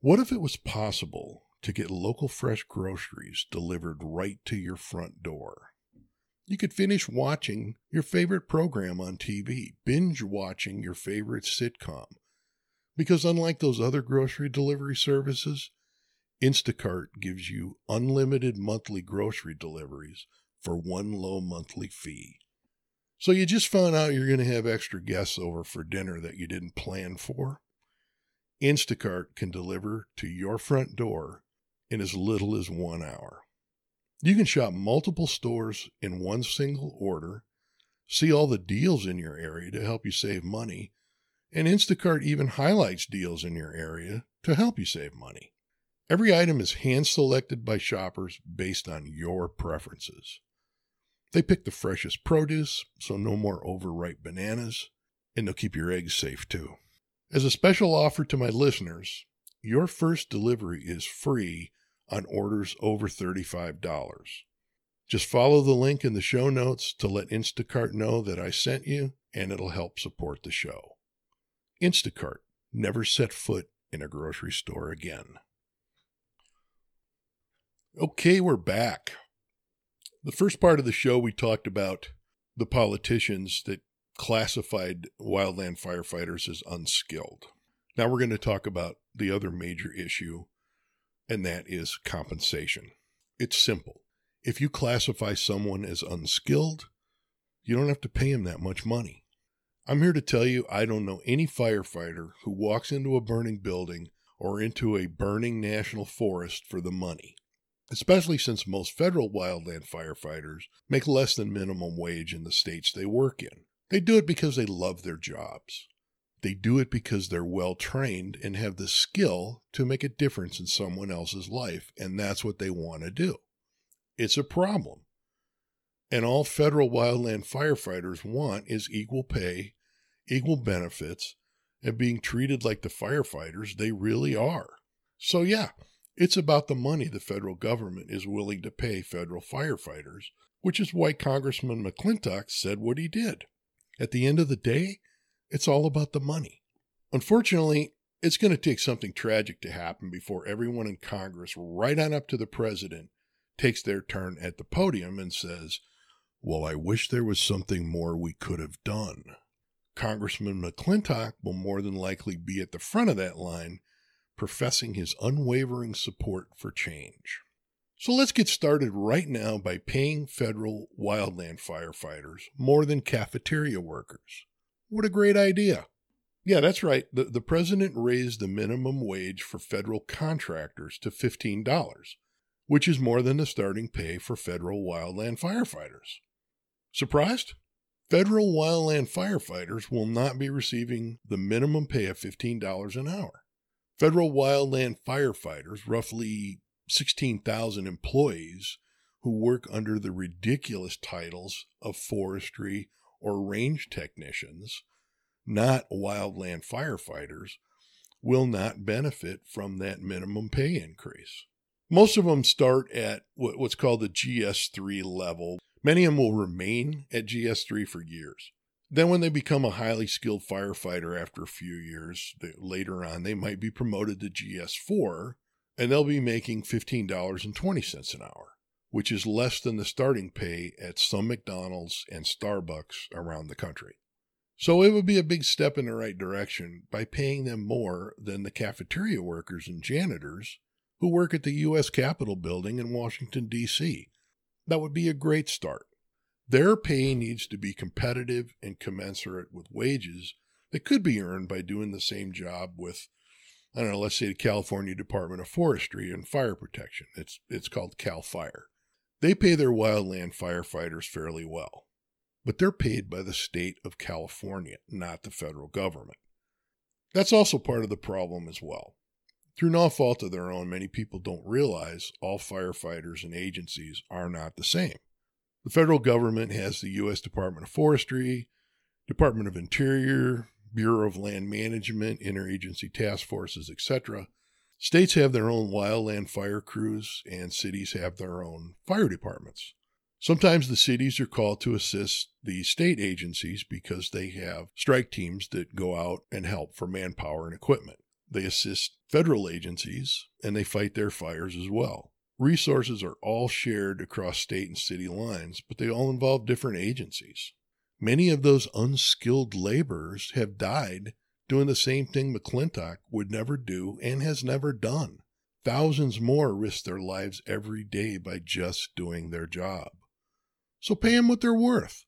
What 0.00 0.18
if 0.18 0.32
it 0.32 0.40
was 0.40 0.56
possible 0.56 1.42
to 1.62 1.72
get 1.72 1.90
local 1.90 2.26
fresh 2.26 2.64
groceries 2.64 3.46
delivered 3.50 3.98
right 4.02 4.38
to 4.46 4.56
your 4.56 4.76
front 4.76 5.22
door? 5.22 5.70
You 6.50 6.56
could 6.56 6.72
finish 6.72 7.08
watching 7.08 7.76
your 7.92 8.02
favorite 8.02 8.48
program 8.48 9.00
on 9.00 9.18
TV, 9.18 9.74
binge 9.86 10.20
watching 10.20 10.82
your 10.82 10.94
favorite 10.94 11.44
sitcom. 11.44 12.06
Because 12.96 13.24
unlike 13.24 13.60
those 13.60 13.80
other 13.80 14.02
grocery 14.02 14.48
delivery 14.48 14.96
services, 14.96 15.70
Instacart 16.42 17.20
gives 17.20 17.50
you 17.50 17.78
unlimited 17.88 18.56
monthly 18.56 19.00
grocery 19.00 19.54
deliveries 19.54 20.26
for 20.60 20.74
one 20.74 21.12
low 21.12 21.40
monthly 21.40 21.86
fee. 21.86 22.38
So 23.16 23.30
you 23.30 23.46
just 23.46 23.68
found 23.68 23.94
out 23.94 24.12
you're 24.12 24.26
going 24.26 24.40
to 24.40 24.44
have 24.44 24.66
extra 24.66 25.00
guests 25.00 25.38
over 25.38 25.62
for 25.62 25.84
dinner 25.84 26.18
that 26.18 26.34
you 26.34 26.48
didn't 26.48 26.74
plan 26.74 27.16
for? 27.16 27.60
Instacart 28.60 29.36
can 29.36 29.52
deliver 29.52 30.08
to 30.16 30.26
your 30.26 30.58
front 30.58 30.96
door 30.96 31.44
in 31.92 32.00
as 32.00 32.14
little 32.14 32.56
as 32.56 32.68
one 32.68 33.04
hour. 33.04 33.42
You 34.22 34.34
can 34.34 34.44
shop 34.44 34.72
multiple 34.74 35.26
stores 35.26 35.88
in 36.02 36.18
one 36.18 36.42
single 36.42 36.96
order, 36.98 37.44
see 38.06 38.32
all 38.32 38.46
the 38.46 38.58
deals 38.58 39.06
in 39.06 39.18
your 39.18 39.36
area 39.36 39.70
to 39.70 39.82
help 39.82 40.04
you 40.04 40.10
save 40.10 40.44
money, 40.44 40.92
and 41.52 41.66
Instacart 41.66 42.22
even 42.22 42.48
highlights 42.48 43.06
deals 43.06 43.44
in 43.44 43.54
your 43.54 43.72
area 43.72 44.24
to 44.42 44.54
help 44.54 44.78
you 44.78 44.84
save 44.84 45.14
money. 45.14 45.52
Every 46.10 46.34
item 46.36 46.60
is 46.60 46.74
hand 46.74 47.06
selected 47.06 47.64
by 47.64 47.78
shoppers 47.78 48.40
based 48.44 48.88
on 48.88 49.06
your 49.06 49.48
preferences. 49.48 50.40
They 51.32 51.40
pick 51.40 51.64
the 51.64 51.70
freshest 51.70 52.24
produce, 52.24 52.84
so 52.98 53.16
no 53.16 53.36
more 53.36 53.66
overripe 53.66 54.22
bananas, 54.22 54.90
and 55.36 55.46
they'll 55.46 55.54
keep 55.54 55.76
your 55.76 55.92
eggs 55.92 56.14
safe 56.14 56.48
too. 56.48 56.74
As 57.32 57.44
a 57.44 57.50
special 57.50 57.94
offer 57.94 58.24
to 58.24 58.36
my 58.36 58.48
listeners, 58.48 59.24
your 59.62 59.86
first 59.86 60.28
delivery 60.28 60.82
is 60.84 61.04
free 61.04 61.70
on 62.10 62.26
orders 62.28 62.76
over 62.80 63.08
$35. 63.08 63.80
Just 65.08 65.26
follow 65.26 65.60
the 65.60 65.72
link 65.72 66.04
in 66.04 66.14
the 66.14 66.20
show 66.20 66.50
notes 66.50 66.92
to 66.94 67.08
let 67.08 67.30
Instacart 67.30 67.92
know 67.92 68.22
that 68.22 68.38
I 68.38 68.50
sent 68.50 68.86
you, 68.86 69.12
and 69.34 69.50
it'll 69.50 69.70
help 69.70 69.98
support 69.98 70.42
the 70.42 70.50
show. 70.50 70.96
Instacart, 71.82 72.38
never 72.72 73.04
set 73.04 73.32
foot 73.32 73.66
in 73.92 74.02
a 74.02 74.08
grocery 74.08 74.52
store 74.52 74.90
again. 74.90 75.34
Okay, 78.00 78.40
we're 78.40 78.56
back. 78.56 79.12
The 80.22 80.32
first 80.32 80.60
part 80.60 80.78
of 80.78 80.84
the 80.84 80.92
show, 80.92 81.18
we 81.18 81.32
talked 81.32 81.66
about 81.66 82.10
the 82.56 82.66
politicians 82.66 83.62
that 83.66 83.80
classified 84.16 85.08
wildland 85.20 85.80
firefighters 85.80 86.48
as 86.48 86.62
unskilled. 86.70 87.46
Now 87.96 88.06
we're 88.06 88.18
going 88.18 88.30
to 88.30 88.38
talk 88.38 88.66
about 88.66 88.96
the 89.14 89.30
other 89.30 89.50
major 89.50 89.92
issue, 89.92 90.44
and 91.30 91.46
that 91.46 91.64
is 91.66 91.98
compensation. 92.04 92.90
It's 93.38 93.56
simple. 93.56 94.02
If 94.42 94.60
you 94.60 94.68
classify 94.68 95.34
someone 95.34 95.84
as 95.84 96.02
unskilled, 96.02 96.88
you 97.62 97.76
don't 97.76 97.88
have 97.88 98.00
to 98.00 98.08
pay 98.08 98.32
him 98.32 98.44
that 98.44 98.60
much 98.60 98.84
money. 98.84 99.24
I'm 99.86 100.02
here 100.02 100.12
to 100.12 100.20
tell 100.20 100.44
you 100.44 100.66
I 100.70 100.84
don't 100.84 101.06
know 101.06 101.20
any 101.24 101.46
firefighter 101.46 102.30
who 102.44 102.50
walks 102.50 102.90
into 102.90 103.16
a 103.16 103.20
burning 103.20 103.58
building 103.58 104.08
or 104.38 104.60
into 104.60 104.96
a 104.96 105.06
burning 105.06 105.60
national 105.60 106.04
forest 106.04 106.64
for 106.68 106.80
the 106.80 106.90
money, 106.90 107.36
especially 107.92 108.38
since 108.38 108.66
most 108.66 108.96
federal 108.96 109.30
wildland 109.30 109.88
firefighters 109.88 110.62
make 110.88 111.06
less 111.06 111.36
than 111.36 111.52
minimum 111.52 111.96
wage 111.96 112.34
in 112.34 112.42
the 112.42 112.52
states 112.52 112.92
they 112.92 113.06
work 113.06 113.42
in. 113.42 113.64
They 113.90 114.00
do 114.00 114.16
it 114.16 114.26
because 114.26 114.56
they 114.56 114.66
love 114.66 115.02
their 115.02 115.16
jobs. 115.16 115.86
They 116.42 116.54
do 116.54 116.78
it 116.78 116.90
because 116.90 117.28
they're 117.28 117.44
well 117.44 117.74
trained 117.74 118.38
and 118.42 118.56
have 118.56 118.76
the 118.76 118.88
skill 118.88 119.62
to 119.72 119.84
make 119.84 120.02
a 120.02 120.08
difference 120.08 120.58
in 120.58 120.66
someone 120.66 121.10
else's 121.10 121.48
life, 121.48 121.92
and 121.98 122.18
that's 122.18 122.44
what 122.44 122.58
they 122.58 122.70
want 122.70 123.02
to 123.02 123.10
do. 123.10 123.36
It's 124.16 124.38
a 124.38 124.44
problem. 124.44 125.00
And 126.10 126.24
all 126.24 126.44
federal 126.44 126.90
wildland 126.90 127.48
firefighters 127.48 128.24
want 128.24 128.64
is 128.66 128.88
equal 128.90 129.22
pay, 129.22 129.74
equal 130.28 130.56
benefits, 130.56 131.36
and 131.82 131.96
being 131.96 132.20
treated 132.20 132.64
like 132.64 132.82
the 132.82 132.88
firefighters 132.88 133.76
they 133.76 133.92
really 133.92 134.34
are. 134.34 134.70
So, 135.18 135.42
yeah, 135.42 135.70
it's 136.16 136.36
about 136.36 136.68
the 136.68 136.74
money 136.74 137.08
the 137.08 137.20
federal 137.20 137.54
government 137.54 138.06
is 138.10 138.26
willing 138.26 138.62
to 138.62 138.70
pay 138.70 139.02
federal 139.02 139.42
firefighters, 139.42 140.24
which 140.62 140.80
is 140.80 140.94
why 140.94 141.12
Congressman 141.12 141.84
McClintock 141.84 142.50
said 142.50 142.78
what 142.78 142.98
he 142.98 143.08
did. 143.08 143.44
At 143.98 144.10
the 144.10 144.26
end 144.26 144.40
of 144.40 144.48
the 144.48 144.56
day, 144.56 144.99
it's 145.50 145.68
all 145.68 145.86
about 145.86 146.12
the 146.12 146.20
money. 146.20 146.62
Unfortunately, 147.12 147.94
it's 148.22 148.36
going 148.36 148.50
to 148.50 148.56
take 148.56 148.78
something 148.78 149.12
tragic 149.12 149.60
to 149.62 149.72
happen 149.72 150.10
before 150.10 150.46
everyone 150.46 150.86
in 150.86 150.96
Congress, 150.96 151.54
right 151.56 151.98
on 151.98 152.12
up 152.12 152.28
to 152.28 152.36
the 152.36 152.46
president, 152.46 153.08
takes 153.58 153.82
their 153.82 154.00
turn 154.00 154.36
at 154.40 154.58
the 154.58 154.64
podium 154.64 155.18
and 155.18 155.32
says, 155.32 155.80
Well, 156.42 156.64
I 156.64 156.74
wish 156.74 157.08
there 157.08 157.24
was 157.24 157.40
something 157.40 157.90
more 157.90 158.16
we 158.16 158.34
could 158.34 158.60
have 158.60 158.82
done. 158.84 159.24
Congressman 159.96 160.62
McClintock 160.62 161.32
will 161.42 161.52
more 161.52 161.82
than 161.82 161.94
likely 161.94 162.36
be 162.36 162.60
at 162.60 162.72
the 162.72 162.78
front 162.78 163.10
of 163.10 163.16
that 163.16 163.36
line, 163.36 163.80
professing 164.36 164.94
his 164.94 165.14
unwavering 165.20 165.94
support 165.94 166.46
for 166.56 166.70
change. 166.70 167.40
So 167.98 168.12
let's 168.12 168.32
get 168.32 168.48
started 168.48 168.92
right 168.92 169.28
now 169.28 169.58
by 169.58 169.76
paying 169.76 170.26
federal 170.26 170.86
wildland 170.98 171.60
firefighters 171.60 172.44
more 172.56 172.86
than 172.86 173.02
cafeteria 173.02 173.80
workers. 173.80 174.46
What 174.90 175.04
a 175.04 175.08
great 175.08 175.36
idea! 175.36 175.86
Yeah, 176.44 176.60
that's 176.60 176.82
right. 176.82 177.04
The, 177.12 177.24
the 177.24 177.40
president 177.40 177.92
raised 177.94 178.40
the 178.40 178.48
minimum 178.48 179.06
wage 179.06 179.42
for 179.42 179.60
federal 179.60 180.00
contractors 180.00 180.98
to 181.02 181.10
$15, 181.10 182.16
which 182.66 182.88
is 182.88 182.98
more 182.98 183.22
than 183.22 183.36
the 183.36 183.46
starting 183.46 183.88
pay 183.88 184.18
for 184.18 184.34
federal 184.34 184.82
wildland 184.82 185.38
firefighters. 185.38 186.18
Surprised? 186.92 187.54
Federal 188.10 188.52
wildland 188.52 189.08
firefighters 189.08 189.92
will 189.92 190.06
not 190.06 190.40
be 190.40 190.50
receiving 190.50 191.18
the 191.24 191.36
minimum 191.36 191.86
pay 191.86 192.06
of 192.06 192.18
$15 192.18 192.96
an 192.96 193.06
hour. 193.06 193.44
Federal 193.96 194.32
wildland 194.32 194.96
firefighters, 195.06 195.82
roughly 195.86 196.58
16,000 196.88 197.86
employees 197.86 198.78
who 199.22 199.38
work 199.38 199.68
under 199.70 200.00
the 200.00 200.10
ridiculous 200.10 200.96
titles 200.96 201.66
of 201.80 201.94
forestry 201.96 202.88
or 203.20 203.42
range 203.42 203.88
technicians, 203.90 204.82
not 205.46 205.88
wildland 205.90 206.66
firefighters, 206.66 207.52
will 208.22 208.46
not 208.46 208.84
benefit 208.84 209.40
from 209.46 209.78
that 209.78 210.00
minimum 210.00 210.48
pay 210.48 210.76
increase. 210.76 211.46
Most 211.88 212.16
of 212.16 212.24
them 212.24 212.44
start 212.44 212.90
at 212.92 213.22
what's 213.34 213.74
called 213.74 214.00
the 214.00 214.08
GS3 214.08 215.02
level. 215.04 215.58
Many 215.82 216.04
of 216.04 216.12
them 216.12 216.18
will 216.18 216.34
remain 216.34 217.06
at 217.12 217.26
GS3 217.26 217.88
for 217.88 218.02
years. 218.02 218.52
Then, 218.92 219.08
when 219.08 219.20
they 219.20 219.28
become 219.28 219.64
a 219.64 219.70
highly 219.70 220.06
skilled 220.06 220.42
firefighter 220.42 221.20
after 221.20 221.42
a 221.42 221.48
few 221.48 221.74
years, 221.74 222.34
later 222.58 223.04
on, 223.04 223.22
they 223.22 223.34
might 223.34 223.60
be 223.60 223.70
promoted 223.70 224.20
to 224.20 224.30
GS4 224.30 225.34
and 225.78 225.90
they'll 225.90 226.04
be 226.04 226.20
making 226.20 226.62
$15.20 226.62 228.14
an 228.14 228.22
hour, 228.22 228.48
which 228.90 229.12
is 229.12 229.26
less 229.26 229.60
than 229.60 229.76
the 229.76 229.84
starting 229.84 230.30
pay 230.30 230.72
at 230.82 230.98
some 230.98 231.28
McDonald's 231.28 232.04
and 232.10 232.24
Starbucks 232.24 233.06
around 233.14 233.48
the 233.48 233.54
country. 233.54 233.96
So 234.56 234.82
it 234.82 234.90
would 234.90 235.06
be 235.06 235.18
a 235.18 235.24
big 235.24 235.44
step 235.44 235.78
in 235.78 235.86
the 235.86 235.94
right 235.94 236.18
direction 236.18 236.82
by 236.90 237.04
paying 237.06 237.44
them 237.44 237.66
more 237.66 238.14
than 238.22 238.42
the 238.42 238.50
cafeteria 238.50 239.22
workers 239.22 239.66
and 239.66 239.82
janitors 239.82 240.58
who 241.00 241.08
work 241.08 241.32
at 241.32 241.44
the 241.44 241.52
U.S. 241.52 241.88
Capitol 241.88 242.36
building 242.36 242.78
in 242.78 242.92
Washington, 242.92 243.46
D.C. 243.46 244.10
That 244.66 244.80
would 244.80 244.92
be 244.92 245.08
a 245.08 245.14
great 245.14 245.48
start. 245.48 245.86
Their 246.46 246.76
pay 246.76 247.14
needs 247.14 247.46
to 247.46 247.56
be 247.56 247.72
competitive 247.72 248.52
and 248.62 248.78
commensurate 248.78 249.48
with 249.50 249.68
wages 249.70 250.34
that 250.72 250.84
could 250.84 251.02
be 251.02 251.22
earned 251.22 251.48
by 251.48 251.62
doing 251.62 251.92
the 251.92 252.00
same 252.00 252.32
job 252.32 252.72
with, 252.76 253.08
I 253.74 253.80
don't 253.80 253.92
know, 253.92 254.00
let's 254.00 254.16
say 254.16 254.26
the 254.26 254.34
California 254.34 254.94
Department 254.94 255.40
of 255.40 255.48
Forestry 255.48 256.10
and 256.10 256.28
Fire 256.28 256.54
Protection. 256.54 257.06
It's, 257.16 257.40
it's 257.48 257.68
called 257.68 257.98
CAL 257.98 258.22
FIRE. 258.22 258.66
They 259.20 259.34
pay 259.34 259.54
their 259.54 259.70
wildland 259.70 260.36
firefighters 260.36 261.04
fairly 261.04 261.44
well 261.44 261.84
but 262.44 262.58
they're 262.58 262.72
paid 262.72 263.10
by 263.10 263.22
the 263.22 263.32
state 263.32 263.78
of 263.84 263.98
California, 263.98 264.76
not 264.88 265.22
the 265.22 265.30
federal 265.30 265.68
government. 265.68 266.18
That's 267.12 267.32
also 267.32 267.58
part 267.58 267.82
of 267.82 267.90
the 267.90 267.96
problem 267.96 268.48
as 268.48 268.62
well. 268.62 268.94
Through 269.58 269.70
no 269.70 269.88
fault 269.90 270.22
of 270.22 270.30
their 270.30 270.50
own, 270.50 270.70
many 270.70 270.88
people 270.88 271.18
don't 271.18 271.46
realize 271.46 272.12
all 272.20 272.38
firefighters 272.38 273.24
and 273.24 273.34
agencies 273.34 274.02
are 274.10 274.30
not 274.30 274.56
the 274.56 274.64
same. 274.64 274.96
The 275.64 275.70
federal 275.70 275.98
government 275.98 276.52
has 276.52 276.80
the 276.80 276.90
U.S. 276.90 277.20
Department 277.20 277.66
of 277.66 277.70
Forestry, 277.70 278.48
Department 279.06 279.48
of 279.48 279.56
Interior, 279.56 280.48
Bureau 280.72 281.06
of 281.06 281.16
Land 281.16 281.50
Management, 281.50 282.20
interagency 282.20 282.90
task 282.90 283.26
forces, 283.26 283.68
etc. 283.68 284.28
States 284.82 285.12
have 285.12 285.32
their 285.32 285.50
own 285.50 285.70
wildland 285.70 286.30
fire 286.30 286.62
crews, 286.62 287.22
and 287.30 287.52
cities 287.52 287.92
have 287.92 288.16
their 288.16 288.42
own 288.42 288.76
fire 288.86 289.10
departments. 289.10 289.74
Sometimes 290.18 290.68
the 290.68 290.76
cities 290.76 291.20
are 291.20 291.26
called 291.26 291.60
to 291.60 291.74
assist 291.74 292.30
the 292.42 292.62
state 292.62 292.98
agencies 292.98 293.62
because 293.62 294.08
they 294.08 294.30
have 294.30 294.68
strike 294.74 295.10
teams 295.10 295.48
that 295.48 295.74
go 295.74 295.96
out 295.96 296.20
and 296.32 296.46
help 296.46 296.74
for 296.74 296.86
manpower 296.86 297.44
and 297.46 297.54
equipment. 297.54 297.98
They 298.30 298.44
assist 298.44 298.96
federal 299.06 299.50
agencies 299.50 300.28
and 300.42 300.56
they 300.56 300.64
fight 300.64 300.94
their 300.94 301.10
fires 301.10 301.56
as 301.56 301.68
well. 301.68 302.12
Resources 302.38 303.02
are 303.02 303.16
all 303.22 303.48
shared 303.48 304.00
across 304.00 304.38
state 304.38 304.68
and 304.68 304.78
city 304.78 305.08
lines, 305.08 305.60
but 305.60 305.76
they 305.76 305.90
all 305.90 306.08
involve 306.08 306.46
different 306.46 306.78
agencies. 306.78 307.52
Many 308.00 308.30
of 308.30 308.42
those 308.42 308.66
unskilled 308.74 309.54
laborers 309.54 310.32
have 310.34 310.56
died 310.56 311.12
doing 311.50 311.66
the 311.66 311.74
same 311.74 312.06
thing 312.06 312.32
McClintock 312.32 312.98
would 313.10 313.28
never 313.28 313.56
do 313.56 313.98
and 314.00 314.22
has 314.22 314.44
never 314.44 314.72
done. 314.72 315.18
Thousands 315.64 316.20
more 316.20 316.54
risk 316.54 316.84
their 316.84 317.00
lives 317.00 317.42
every 317.44 317.82
day 317.82 318.18
by 318.18 318.38
just 318.38 318.94
doing 318.94 319.30
their 319.30 319.48
job. 319.48 319.88
So 320.78 320.94
pay 320.94 321.16
them 321.16 321.26
what 321.26 321.40
they're 321.40 321.52
worth. 321.52 322.06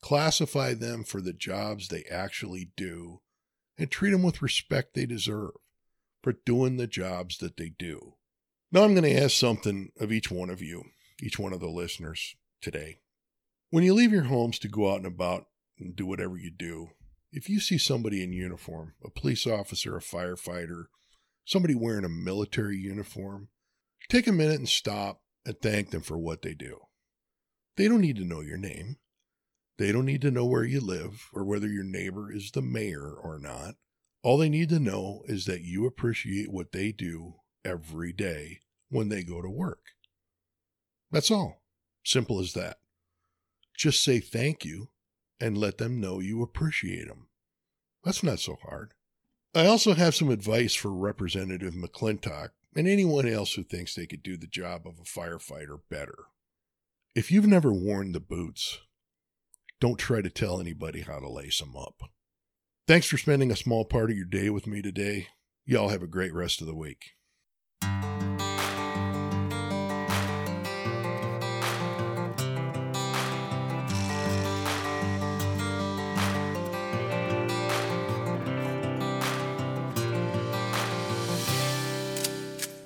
Classify 0.00 0.74
them 0.74 1.02
for 1.02 1.20
the 1.20 1.32
jobs 1.32 1.88
they 1.88 2.04
actually 2.04 2.70
do 2.76 3.22
and 3.76 3.90
treat 3.90 4.12
them 4.12 4.22
with 4.22 4.40
respect 4.40 4.94
they 4.94 5.04
deserve 5.04 5.50
for 6.22 6.34
doing 6.46 6.76
the 6.76 6.86
jobs 6.86 7.38
that 7.38 7.56
they 7.56 7.72
do. 7.76 8.14
Now, 8.70 8.84
I'm 8.84 8.94
going 8.94 9.02
to 9.04 9.20
ask 9.20 9.36
something 9.36 9.90
of 10.00 10.12
each 10.12 10.30
one 10.30 10.48
of 10.48 10.62
you, 10.62 10.84
each 11.20 11.40
one 11.40 11.52
of 11.52 11.60
the 11.60 11.68
listeners 11.68 12.36
today. 12.60 13.00
When 13.70 13.82
you 13.82 13.94
leave 13.94 14.12
your 14.12 14.24
homes 14.24 14.60
to 14.60 14.68
go 14.68 14.92
out 14.92 14.98
and 14.98 15.06
about 15.06 15.46
and 15.76 15.96
do 15.96 16.06
whatever 16.06 16.36
you 16.36 16.52
do, 16.56 16.90
if 17.34 17.48
you 17.48 17.58
see 17.58 17.78
somebody 17.78 18.22
in 18.22 18.32
uniform, 18.32 18.94
a 19.04 19.10
police 19.10 19.44
officer, 19.44 19.96
a 19.96 20.00
firefighter, 20.00 20.84
somebody 21.44 21.74
wearing 21.74 22.04
a 22.04 22.08
military 22.08 22.76
uniform, 22.76 23.48
take 24.08 24.28
a 24.28 24.32
minute 24.32 24.58
and 24.58 24.68
stop 24.68 25.20
and 25.44 25.60
thank 25.60 25.90
them 25.90 26.00
for 26.00 26.16
what 26.16 26.42
they 26.42 26.54
do. 26.54 26.78
They 27.76 27.88
don't 27.88 28.02
need 28.02 28.16
to 28.16 28.24
know 28.24 28.40
your 28.40 28.56
name. 28.56 28.98
They 29.78 29.90
don't 29.90 30.06
need 30.06 30.22
to 30.22 30.30
know 30.30 30.44
where 30.44 30.62
you 30.62 30.80
live 30.80 31.28
or 31.32 31.44
whether 31.44 31.66
your 31.66 31.82
neighbor 31.82 32.32
is 32.32 32.52
the 32.52 32.62
mayor 32.62 33.12
or 33.12 33.40
not. 33.40 33.74
All 34.22 34.38
they 34.38 34.48
need 34.48 34.68
to 34.68 34.78
know 34.78 35.22
is 35.26 35.46
that 35.46 35.62
you 35.62 35.86
appreciate 35.86 36.52
what 36.52 36.70
they 36.70 36.92
do 36.92 37.34
every 37.64 38.12
day 38.12 38.60
when 38.90 39.08
they 39.08 39.24
go 39.24 39.42
to 39.42 39.50
work. 39.50 39.80
That's 41.10 41.32
all. 41.32 41.62
Simple 42.04 42.38
as 42.38 42.52
that. 42.52 42.78
Just 43.76 44.04
say 44.04 44.20
thank 44.20 44.64
you 44.64 44.90
and 45.44 45.58
let 45.58 45.76
them 45.76 46.00
know 46.00 46.20
you 46.20 46.42
appreciate 46.42 47.06
them. 47.06 47.26
That's 48.02 48.22
not 48.22 48.40
so 48.40 48.56
hard. 48.62 48.94
I 49.54 49.66
also 49.66 49.92
have 49.92 50.14
some 50.14 50.30
advice 50.30 50.74
for 50.74 50.90
Representative 50.90 51.74
McClintock 51.74 52.48
and 52.74 52.88
anyone 52.88 53.28
else 53.28 53.52
who 53.52 53.62
thinks 53.62 53.94
they 53.94 54.06
could 54.06 54.22
do 54.22 54.38
the 54.38 54.46
job 54.46 54.86
of 54.86 54.94
a 54.98 55.02
firefighter 55.02 55.80
better. 55.90 56.14
If 57.14 57.30
you've 57.30 57.46
never 57.46 57.74
worn 57.74 58.12
the 58.12 58.20
boots, 58.20 58.78
don't 59.80 59.98
try 59.98 60.22
to 60.22 60.30
tell 60.30 60.60
anybody 60.60 61.02
how 61.02 61.18
to 61.18 61.28
lace 61.28 61.58
them 61.60 61.76
up. 61.76 62.04
Thanks 62.88 63.06
for 63.06 63.18
spending 63.18 63.50
a 63.50 63.56
small 63.56 63.84
part 63.84 64.10
of 64.10 64.16
your 64.16 64.24
day 64.24 64.48
with 64.48 64.66
me 64.66 64.80
today. 64.80 65.28
Y'all 65.66 65.90
have 65.90 66.02
a 66.02 66.06
great 66.06 66.32
rest 66.32 66.62
of 66.62 66.66
the 66.66 66.74
week. 66.74 67.12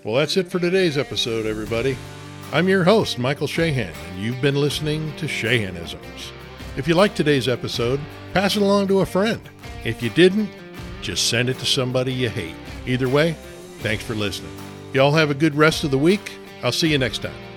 Well, 0.08 0.16
that's 0.16 0.38
it 0.38 0.50
for 0.50 0.58
today's 0.58 0.96
episode, 0.96 1.44
everybody. 1.44 1.94
I'm 2.50 2.66
your 2.66 2.82
host, 2.82 3.18
Michael 3.18 3.46
Shahan, 3.46 3.92
and 4.08 4.18
you've 4.18 4.40
been 4.40 4.54
listening 4.54 5.14
to 5.18 5.26
Shahanisms. 5.26 6.32
If 6.78 6.88
you 6.88 6.94
liked 6.94 7.14
today's 7.14 7.46
episode, 7.46 8.00
pass 8.32 8.56
it 8.56 8.62
along 8.62 8.88
to 8.88 9.00
a 9.00 9.06
friend. 9.06 9.38
If 9.84 10.02
you 10.02 10.08
didn't, 10.08 10.48
just 11.02 11.28
send 11.28 11.50
it 11.50 11.58
to 11.58 11.66
somebody 11.66 12.14
you 12.14 12.30
hate. 12.30 12.54
Either 12.86 13.06
way, 13.06 13.36
thanks 13.80 14.02
for 14.02 14.14
listening. 14.14 14.56
Y'all 14.94 15.12
have 15.12 15.30
a 15.30 15.34
good 15.34 15.54
rest 15.54 15.84
of 15.84 15.90
the 15.90 15.98
week. 15.98 16.32
I'll 16.62 16.72
see 16.72 16.90
you 16.90 16.96
next 16.96 17.20
time. 17.20 17.47